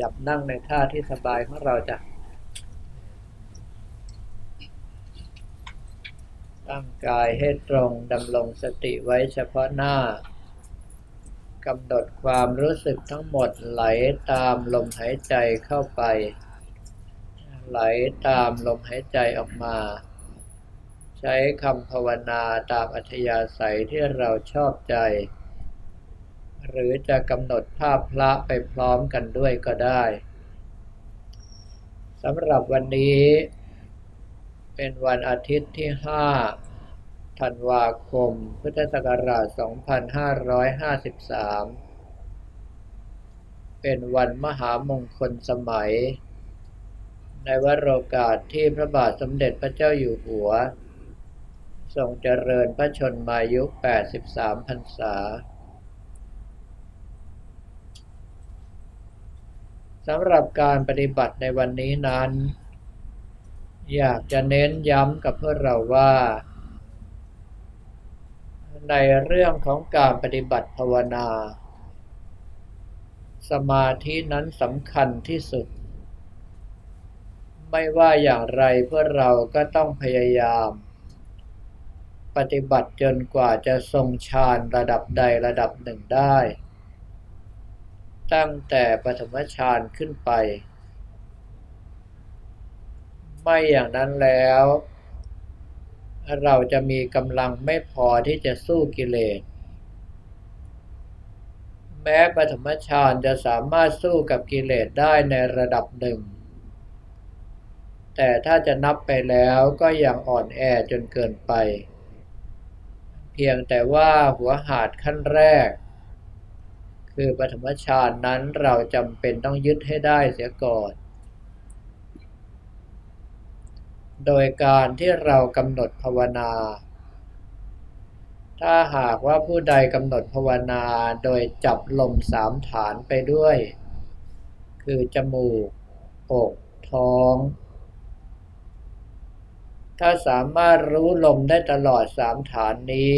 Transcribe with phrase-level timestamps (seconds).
[0.00, 1.96] ยับนั่งในท่าที่สบายของเราจะ
[6.68, 9.96] ตั้งกายให้ตรงดำรงสติไว้เฉพาะหน้า
[11.66, 13.82] กำหนดความรู้สึกทั้งหมดไหล
[14.32, 15.34] ตามลมหายใจ
[15.66, 16.02] เข้าไป
[17.68, 17.80] ไหล
[18.28, 19.76] ตามลมหายใจออกมา
[21.20, 24.96] ใช้คำภาวนาตามอัธยาศัยที่เราชอบใจ
[26.68, 30.02] หรือจะกำหนดภาพพระไปพร้อมกันด้วยก็ได้
[32.22, 33.22] สำหรับวันนี้
[34.76, 35.90] เป็นวันอาทิตย์ที่
[36.64, 39.62] 5 ธันวาคม พุทธศักราช 2553
[43.82, 45.92] เป็นวันมหามงคลสมัย
[47.44, 50.50] ในวโรกาสที่พระบาทสมเด็จพระเจ้าอยู่หัว
[51.96, 53.62] ทรงเจริญพระชนมายุ
[54.14, 55.14] 83 พรรษา
[60.06, 62.30] สำหรับการปฏิบัติในวันนี้นั้น
[63.96, 66.12] อยากจะเน้นย้ำกับเพวกเราว่า
[68.88, 68.94] ใน
[69.26, 71.28] เรื่องของการปฏิบัติภาวนา
[73.50, 75.66] สมาธินั้นสำคัญที่สุด
[77.70, 80.70] ไม่ว่าอย่างไรเพื่อเราก็ต้องพยายาม
[82.36, 86.36] ปฏิบัติจนกว่าจะทรงฌานระดับใดระดับหนึ่งได้
[88.34, 90.30] ตั้งแต่ปฐมฌานขึ้นไป
[93.42, 94.64] ไม่อย่างนั้นแล้ว
[96.42, 99.40] เราจะมีกำลังไม่พอที่จะสู้กิเลส
[102.02, 106.18] แม้ปฐมฌานจะสามารถสู้กับกิเลสได้ในระดับหนึ่ง
[108.16, 111.52] แต่ถ้าจะนับไปแล้วก็ยังอ่อนแอจนเกินไป
[113.32, 115.68] เพียงแต่ว่าหัวหาดขั้นแรก
[117.14, 120.92] คือปฐมฌานนั้นเราจำเป็นต้องยึดให้ได้เสียก่อน
[124.26, 126.52] โดยการที่เรากำหนดภาวนา
[128.60, 130.84] ถ้าหากว่าผู้ใดกำหนดภาวนา
[131.24, 133.56] โดยจับลมสามฐานไปด้วย
[134.82, 135.68] คือจมูก
[136.32, 136.52] อก
[136.90, 137.34] ท้อง
[140.00, 143.14] ถ้าสามารถรู้ลมได้ตลอดสามฐานนี้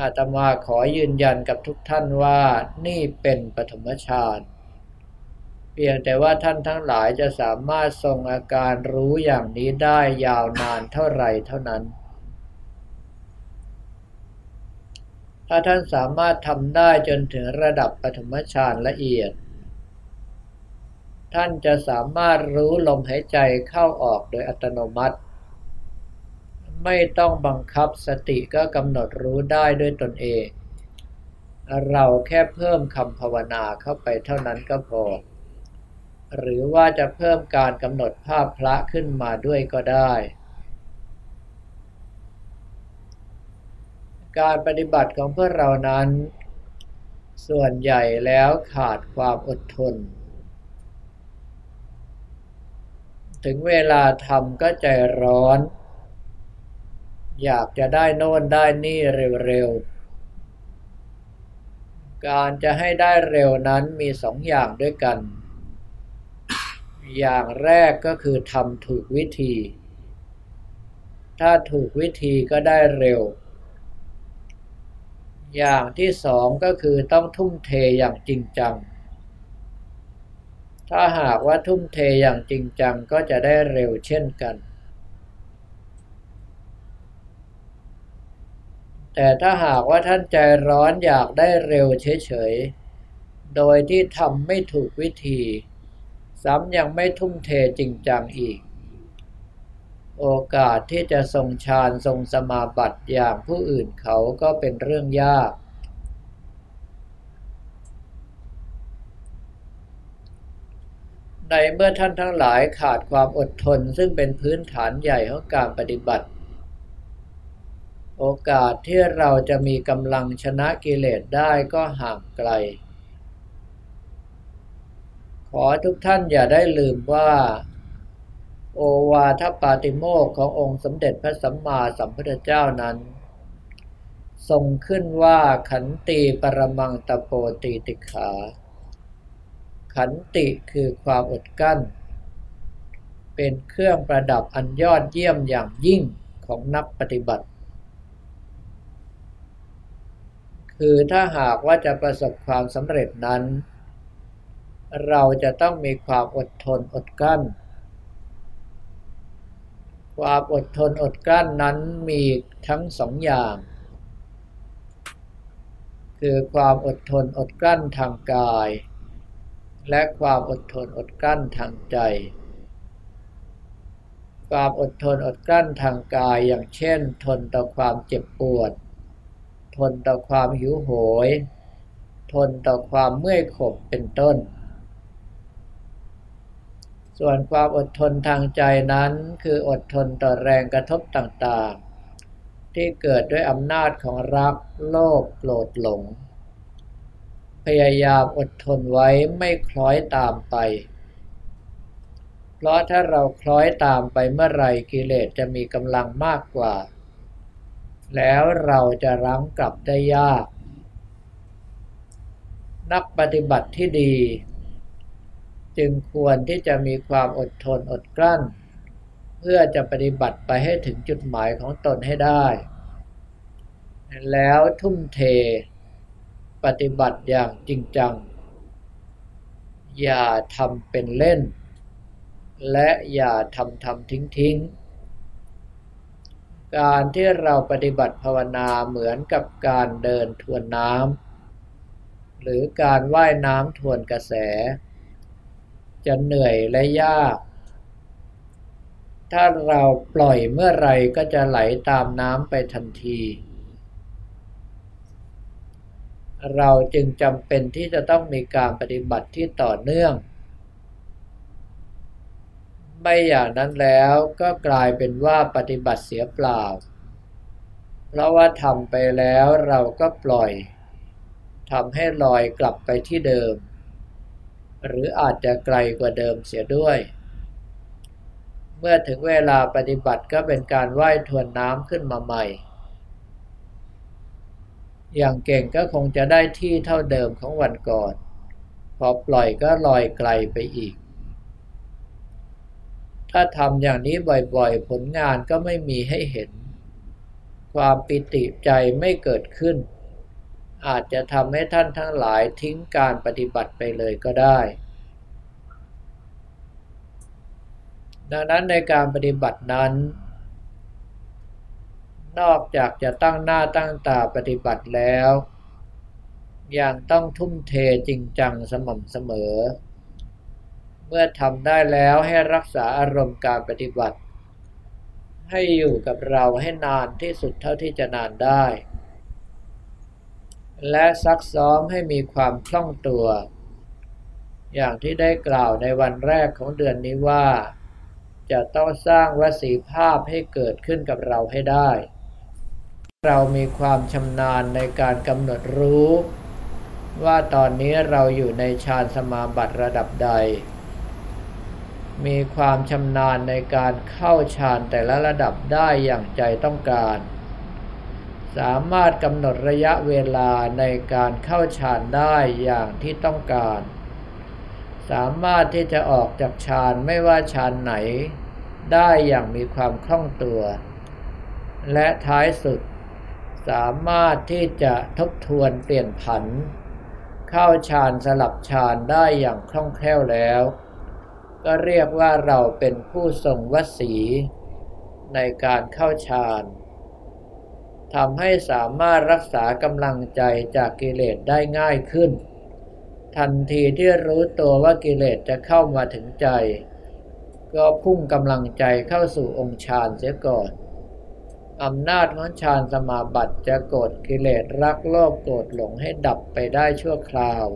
[0.00, 2.40] อาตมาขอยืนยันกับทุกท่านว่า
[2.86, 4.40] นี่เป็นปฐมฌาน
[5.72, 11.82] เพียงแต่ว่าท่านทั้งหลายจะสามารถทรงอาการรู้อย่างนี้ได้ยาวนานเท่าไรเท่านั้น
[15.48, 19.32] ถ้าท่านสามารถทำได้จนถึงระดับปฐมฌานละเอียด
[21.34, 23.38] ท่านจะสามารถรู้ลมหายใจ
[23.68, 25.16] เข้าออกโดยอัตโนมัติ
[26.82, 30.46] ไม่ต้องบังคับสติก็กำหนดรู้ได้ด้วยตนเอง
[31.90, 35.04] เราแค่เพิ่มคำภาวนาเข้าไปเท่านั้นก็พอ
[36.36, 40.12] หรือว่าจะเพิ่มการกำหนดภาพพระขึ้นมาด้วยก็ได้
[44.40, 46.08] การปฏิบัติของพวกเรานั้น
[47.48, 49.94] ส่วนใหญ่แล้วขาดความอดทน
[53.44, 54.86] ถึงเวลาทำก็ใจ
[55.22, 55.58] ร้อน
[57.42, 59.00] อยากจะได้โน่นได้นี่
[59.46, 59.94] เร็วๆ
[62.26, 65.18] การจะให้ได้เร็วนั้นมีสองอย่างด้วยกัน
[67.18, 69.54] อย่างแรกก็คือทำถูกวิธี
[71.40, 73.20] ถ้าถูกวิธีก็ได้เร็ว
[75.56, 78.74] อย่างที่สองก็คือต้องทุ่มเทอย่างจริงจัง
[80.90, 84.54] ถ้าหากว่าทุ่มเทอย่างจริงจังก็จะได้เร็วเช่นกัน
[89.14, 90.36] แต่ถ้าหากว่าท่านใจ
[90.68, 95.40] ร้อนอยากได้เร็วเฉยๆ โดยที่ทำไม่ถูกวิธี
[96.44, 98.58] ซ้ำยังไม่ทุ่มเทจริงจังอีก
[100.20, 105.50] โอกาสที่จะทรงฌานทรงสมาบัติอย่างผู้อื่นเขาก็เป็นเรื่องยาก
[111.50, 116.26] ในเมื่อท่านทั้งหลายขาดความอดทนซึ่งเป็นพื้นฐานใหญ่ของการปฏิบัติ
[118.18, 122.50] โอกาสที่เราจะมีกำลังชนะกิเลสได้ก็ห่างไกล
[125.50, 127.30] ขอทุกท่านอย่าได้ลืมว่า
[128.74, 128.80] โอ
[129.10, 132.96] วาทปาติโมกขององค์สมเด็จพระสัมมาสัมพุทธเจ้านั้น
[134.48, 135.38] ทรงขึ้นว่า
[135.70, 137.30] ขันติปรมังตโป
[137.62, 138.30] ติติขา
[139.94, 141.78] ขันติคือความอดกั้น
[143.34, 146.02] เป็นเครื่องประดับอันยอดเยี่ยมอย่างยิ่ง
[146.46, 147.46] ของนักปฏิบัติ
[150.78, 153.42] คือถ้าหากว่าจะประสบความสำเร็จนั้น
[155.08, 157.42] เราจะต้องมีความอดทนอดกลั้น
[160.18, 161.78] ความอดทนอดกลั้นนั้น
[162.08, 162.22] มี
[162.68, 163.54] ทั้งสองอย่าง
[166.20, 168.68] คือความอดทนอดกลั้นทางกาย
[169.90, 171.98] และความอดทนอดกลั้นทางใจ
[174.50, 178.72] ความอดทนอดกลั้นทางกายอย่างเช่น ทนต่อความเจ็บปวด
[179.76, 180.90] ทนต่อความหิวโห
[181.26, 181.28] ย
[182.32, 184.36] ทนต่อความเมื่อยขบเป็นต้น
[187.18, 188.62] ส่วนความอดทนทางใจ
[188.92, 189.12] นั้น
[189.42, 194.54] คืออดทนต่อแรงกระทบต่างๆ ที่เกิดด้วยอำนาจของรัก
[194.88, 196.02] โลภโกรธหลง
[197.64, 200.56] พยายามอดทนไว้ไม่คล้อยตามไป
[202.56, 206.74] เพราะถ้าเราคล้อยตามไปเมื่อไรกิเลสจะมีกำลังมากกว่า
[208.16, 210.44] แล้วเราจะรั้งกลับได้ยาก
[212.92, 214.14] นักปฏิบัติที่ดี
[215.78, 218.42] จึงควรที่จะมีความอดทนอดกลั้น
[219.38, 222.46] เพื่อจะปฏิบัติไปให้ถึงจุดหมายของตนให้ได้
[224.32, 225.20] แล้วทุ่มเท
[226.64, 228.14] ปฏิบัติอย่างจริงจัง
[230.00, 230.24] อย่า
[230.56, 231.40] ทำเป็นเล่น
[232.72, 234.56] และอย่าทำทำทิ้งทิ้ง
[236.76, 244.32] การที่เราปฏิบัติภาวนาเหมือนกับการเดินทวนน้ำหรือการว่ายน้ำทวนกระแส
[246.06, 247.36] จะเหนื่อยและยาก
[249.32, 249.82] ถ้าเรา
[250.14, 251.58] ปล่อยเมื่อไรก็จะไหล
[251.90, 253.20] ตามน้ำไปทันที
[256.56, 260.12] เราจึงจำเป็นที่จะต้องมีการปฏิบัติที่ต่อเนื่อง
[263.06, 266.62] ไม่อย่างนั้นแล้วก็กลายเป็นว่าปฏิบัติเสียเปล่า
[268.08, 270.50] เพราะว่าทำไปแล้วเราก็ปล่อย
[271.72, 273.54] ทำให้ลอยกลับไปที่เดิม
[274.86, 276.98] หรืออาจจะไกลกว่าเดิมเสียด้วย
[278.78, 282.44] เมื่อถึงเวลาปฏิบัติก็เป็นการว่ายทวนน้ำขึ้นมาใหม่
[285.16, 288.14] อย่างเก่งก็คงจะได้ที่เท่าเดิมของวันก่อน
[288.98, 290.94] พอปล่อยก็ลอยไกลไปอีก
[293.36, 294.16] ถ้าทำอย่างนี้
[294.56, 296.50] บ่อยๆ ผลงานก็ไม่มีให้เห็น
[297.74, 299.76] ความปิติใจไม่เกิดขึ้น
[300.86, 304.58] อาจจะทำให้ท่านทั้งหลายทิ้งการปฏิบัติไปเลยก็ได้
[308.32, 309.92] ดังนั้นในการปฏิบัตินั้น
[312.40, 315.30] นอกจากจะตั้งหน้าตั้งตาปฏิบัติแล้ว
[316.80, 317.74] ยังต้องทุ่มเท
[318.08, 319.54] จริงจังสม่ำเสมอ
[321.08, 324.18] เมื่อทำได้แล้วให้รักษาอารมณ์การปฏิบัติ
[325.50, 328.64] ให้อยู่กับเราให้นานที่สุดเท่าที่จะนานได้
[330.90, 333.26] และซักซ้อมให้มีความคล่องตัว
[334.74, 337.46] อย่างที่ได้กล่าวในวันแรกของเดือนนี้ว่า
[338.50, 341.90] จะต้องสร้างวสีภาพให้เกิดขึ้นกับเราให้ได้
[343.26, 346.08] เรามีความชำนาญในการกำหนดรู้
[347.24, 350.30] ว่าตอนนี้เราอยู่ในฌานสมาบัติระดับใด
[352.26, 357.18] มีความชำนาญในการเข้าฌานแต่ละระดับได้อย่างใจต้องการ
[358.56, 363.80] สามารถกำหนดระยะเวลาในการเข้าฌานได้อย่างที่ต้องการ
[365.10, 367.94] สามารถที่จะออกจากฌานไม่ว่าฌานไหน
[368.92, 370.60] ได้อย่างมีความคล่องตัว
[371.92, 372.80] และท้ายสุด
[373.68, 376.44] สามารถที่จะทบทวนเปลี่ยนผัน
[377.50, 380.62] เข้าฌานสลับฌานได้อย่างคล่องแคล่วแล้ว
[381.64, 384.14] ก็เรียกว่าเราเป็นผู้ทรงวสี
[385.34, 386.64] ในการเข้าฌาน
[388.14, 390.42] ทำให้สามารถรักษากำลังใจ
[390.76, 392.30] จากกิเลสได้ง่ายขึ้น
[393.36, 396.48] ทันทีที่รู้ตัวว่ากิเลสจะเข้ามาถึงใจ
[397.74, 400.70] ก็พุ่งกำลังใจเข้าสู่องค์ฌานเสียก่อน
[401.84, 407.66] อำนาจของฌานสมาบัติจะกดกิเลสรักโลภโกรธหลงให้ดับไปได้ชั่วคราว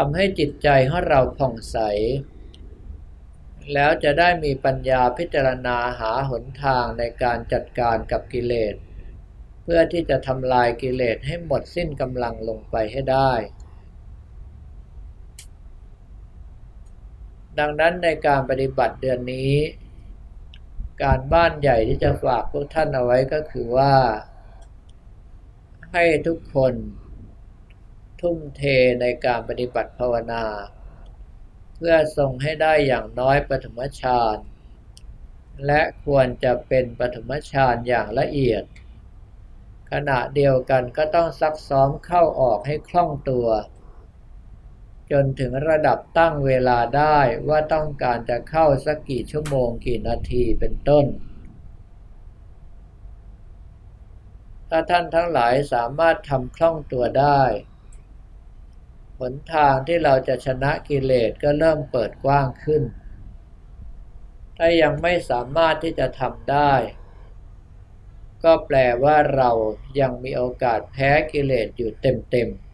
[0.00, 1.78] ทำให้จิตใจของเราผ่องใส
[3.72, 8.74] แล้วจะได้มีปัญญาพิจารณาหาหนทางในการจัดการกับกิเลส
[9.62, 13.32] เพื่อที่จะทำลายกิเลสให้หมดสิ้นกำลังลงไปให้ได้
[17.58, 19.54] ดังนั้นในการปฏิบัติเดือนนี้
[21.02, 23.94] การบ้านใหญ่ที่จะฝากพวกท่านเอาไว้ก็คือว่า
[25.92, 26.74] ให้ทุกคน
[28.20, 28.62] ทุ่มเท
[29.00, 30.44] ในการปฏิบัติภาวนา
[31.74, 34.36] เพื่อทรงให้ได้อย่างน้อยปฐมฌาน
[35.66, 38.64] และควรจะเป็นปฐมฌานอย่างละเอียด
[39.92, 43.48] ขณะเดียวกันก็ต้องซักซ้อมเข้าออกให้คล่องตัว
[45.12, 47.18] จนถึงระดับตั้งเวลาได้
[47.48, 51.06] ว่าต้องการจะเข้าสักกี่ชั่วโมงกี่นาทีเป็นต้น
[54.70, 57.42] ถ้าท่านทั้งหลายสามารถทำคล่องตัวได้
[59.18, 62.82] หนทางที่เราจะชนะกิเลสก็เริ่มเปิดกว้างขึ้น
[64.56, 66.72] ถ้ายังไม่สามารถที่จะทำได้
[68.44, 69.50] ก็แปลว่าเรา
[70.00, 72.66] ยังมีโอกาสแพ้กิเลสอยู่เต็มๆ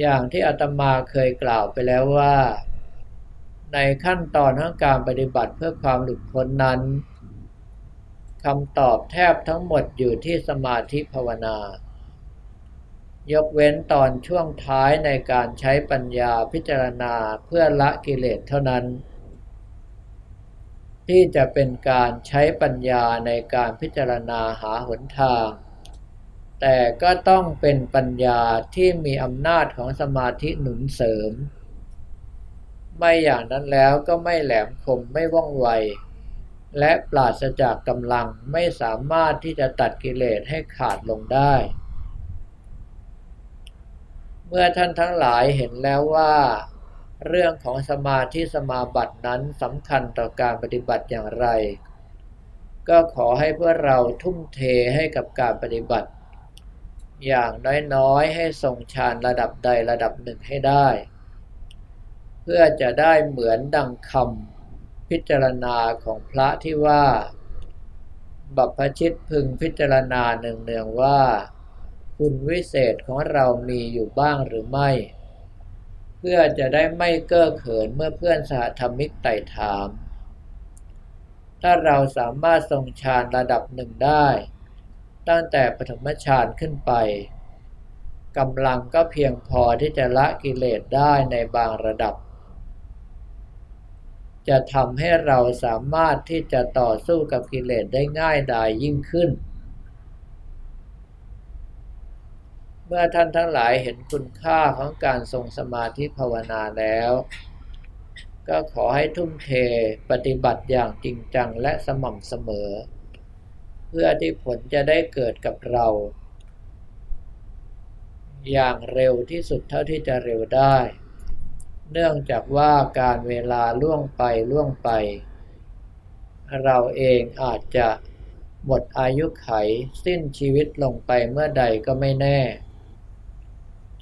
[0.00, 2.36] อย่างที่อาตมาเคยกล่าวไปแล้วว่า
[3.72, 6.80] ในขั้นตอนของการปฏิบัติเพื่อความหลุดพ้นนั้น
[8.44, 11.56] คำตอบแทบทั้งหมดอยู่ที่สมาธิภาวนา
[13.32, 17.14] ยกเว้นตอนช่วงท้ายในการใช้ปัญญาพิจารณา
[17.44, 18.84] เพื่อละกิเลสเท่านั้น
[21.08, 25.48] ที่จะเป็นการใช้ปัญญาในการพิจารณาหาหนทาง
[26.60, 28.40] แต่ก็ต้องเป็นปัญญา
[28.74, 31.32] ที่มีอำนาจของสมาธิหนุนเสริม
[32.98, 35.68] ไม่อย่างนั้นแล้วก็ไม่แหลมคมไม่ว่องไว
[36.78, 41.54] และปราศจากกำลังไม่สามารถที่จะตัดกิเลสให้ขาดลงได้
[44.48, 46.34] เมื่อท่านทั้งหลายเห็นแล้วว่า
[47.26, 51.46] เรื่องของสมาธิสมาบัตินั้นสำคัญต่อการปฏิบัติอย่างไร
[52.88, 54.60] ก็ขอให้เพื่อเราทุ่มเท
[54.94, 56.10] ให้กับการปฏิบัติ
[57.26, 57.52] อย่าง
[57.94, 60.86] น้อยๆให้ทรงฌานระดับใดระดับหนึ่งให้ได้
[62.42, 67.04] เพื่อจะได้เหมือนดังคำพิจารณาของพระที่ว่า
[68.56, 71.20] บัพพชิตพึงพิจารณาเนืองๆว่า
[72.16, 74.90] คุณวิเศษของเรามีอยู่บ้างหรือไม่
[76.18, 79.88] เพื่อจะได้ไม่เก้อเขินเมื่อเพื่อนสหธรรมิกไต่ถาม
[81.62, 84.26] ถ้าเราสามารถทรงฌานระดับหนึ่งได้
[85.28, 86.92] ตั้งแต่ปฐมฌานขึ้นไป
[88.38, 92.14] กำลังก็เพียงพอที่จะละกิเลสได้ในบางระดับ
[94.48, 99.30] จะทำให้เราสามารถที่จะต่อสู้กับกิเลสได้ง่ายดายยิ่งขึ้น
[102.86, 107.10] เมื่อท่านทั้งหลายเห็นคุณค่าของการทรงสมาธิภาวนาแล้ว
[108.48, 109.50] ก็ขอให้ทุ่มเท
[110.10, 112.70] ปฏิบัติอย่างจริงจังและสม่ำเสมอ
[113.88, 115.86] เพื่อที่ผลจะได้เกิดกับเรา
[118.52, 120.76] อย่างเร็วที่สุดเท่าที่จะเร็วได้
[121.92, 124.90] เนื่องจากว่าการเวลาล่วงไปล่วงไป
[126.62, 127.88] เราเองอาจจะ
[128.66, 129.50] หมดอายุไข
[130.04, 132.40] สิ้นชีวิตลงไปเมื่อใดก็ไม่แน่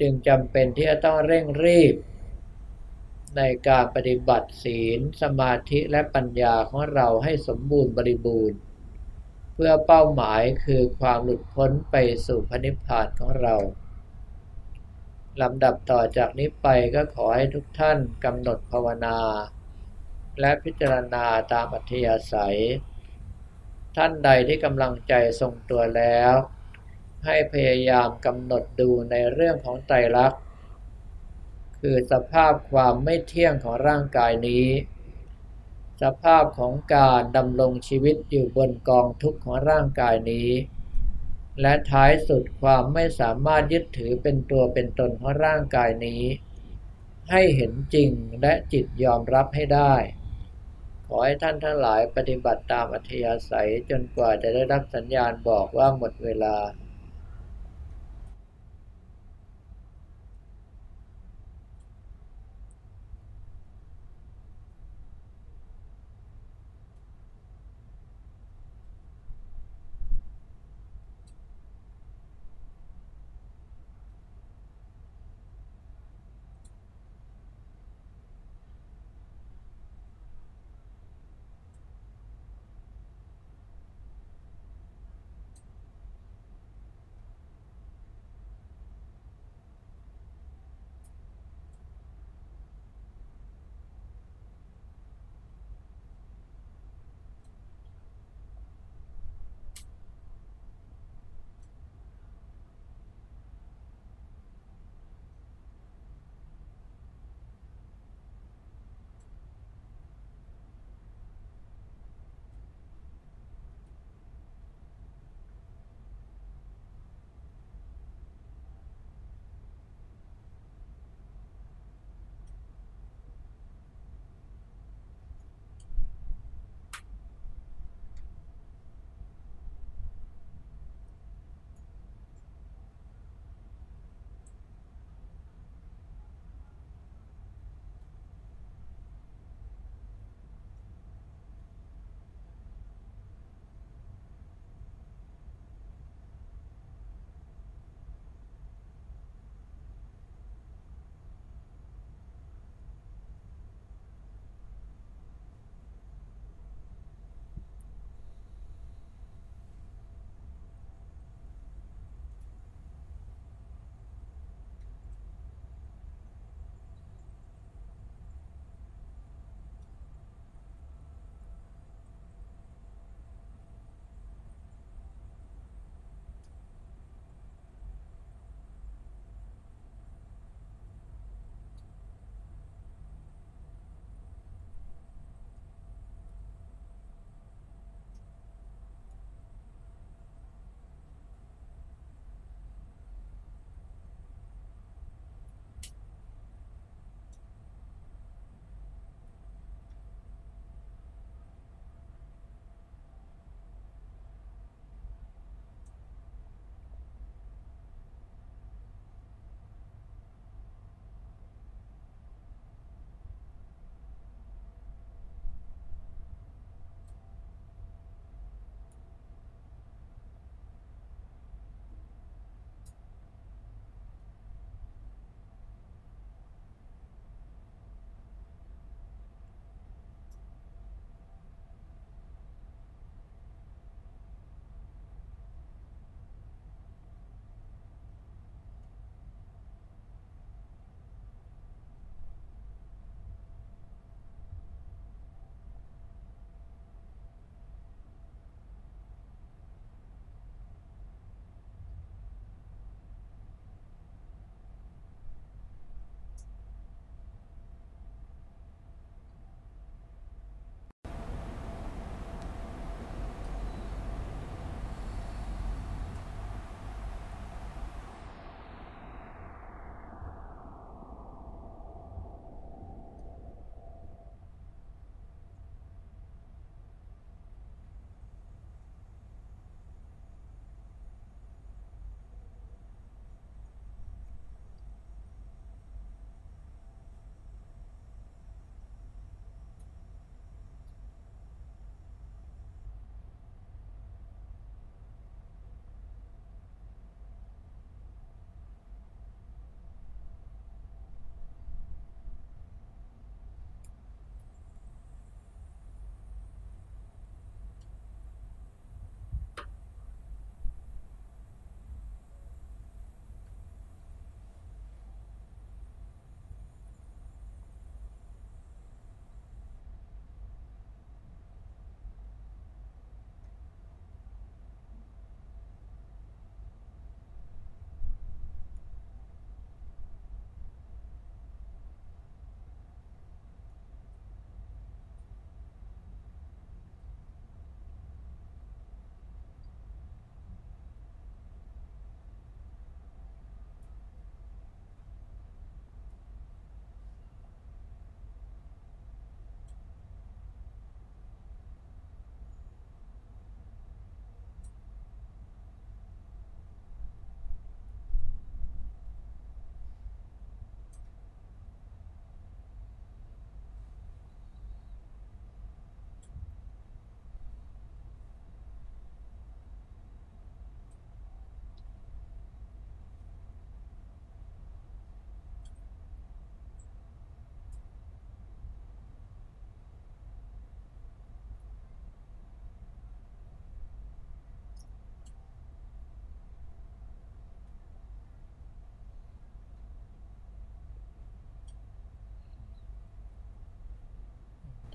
[0.03, 1.95] จึงจำเป็นที่จะต้องเร่งรีบ
[3.37, 8.59] ในการปฏิบัติศีล สมาธิและปัญญาของเราให้สมบูรณ์บริบูรณ์
[9.55, 13.55] เพื่อเป้าหมายคือความหลุดพ้นไปสู่พระนิพพานของเรา
[15.41, 19.19] ลำดับต่อจากนี้ไปก็ขอให้ทุกท่านกำหนดภาวนา
[20.41, 22.59] และพิจารณาตามอัธยาศัย
[23.97, 26.35] ท่านใดที่กำลังใจทรงตัวแล้ว
[27.27, 30.41] ให้พยายามกำหนดดูในเรื่องของไตรลักษณ์
[31.81, 34.67] คือสภาพความไม่เที่ยงของร่างกายนี้
[36.03, 40.51] สภาพของการดำรงชีวิตอยู่บนกองทุกข์ของร่างกายนี้
[41.61, 46.23] และท้ายสุดความไม่สามารถยึดถือเป็นตัวเป็นตนของร่างกายนี้
[47.31, 48.11] ให้เห็นจริง
[48.43, 49.95] และจิตยอมรับให้ได้
[51.07, 56.57] ขอให้ท่านทั้งหลายปฏิบัติตามอัธยาศัยจนกว่าจะได้รับสัญญาณบอกว่าหมดเวลา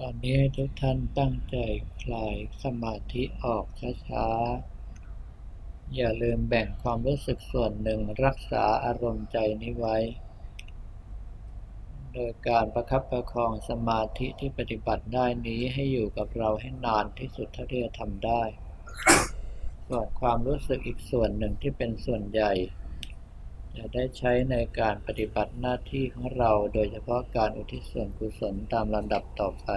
[0.02, 1.58] ตอนนี้ให้ทุกท่านตั้งใจ
[2.04, 3.66] คลายสมาธิออก
[4.08, 9.98] ช้าๆ อย่าลืมแบ่งความรู้สึกส่วนหนึ่งรักษาอารมณ์ใจนี้ไว้
[12.14, 18.42] โดยการประคับประคองสมาธิที่ปฏิบัติได้นี้ให้อยู่กับเราให้นานที่สุดเท่าที่จะทำได้
[19.88, 22.52] ส่วนความรู้สึกอีกส่วนหนึ่งที่เป็นส่วนใหญ่
[23.78, 29.68] จะได้ใช้ในการปฏิบัติหน้าที่ของเรา โดยเฉพาะการอุทิศส่วนกุศลตามลำดับต่อไป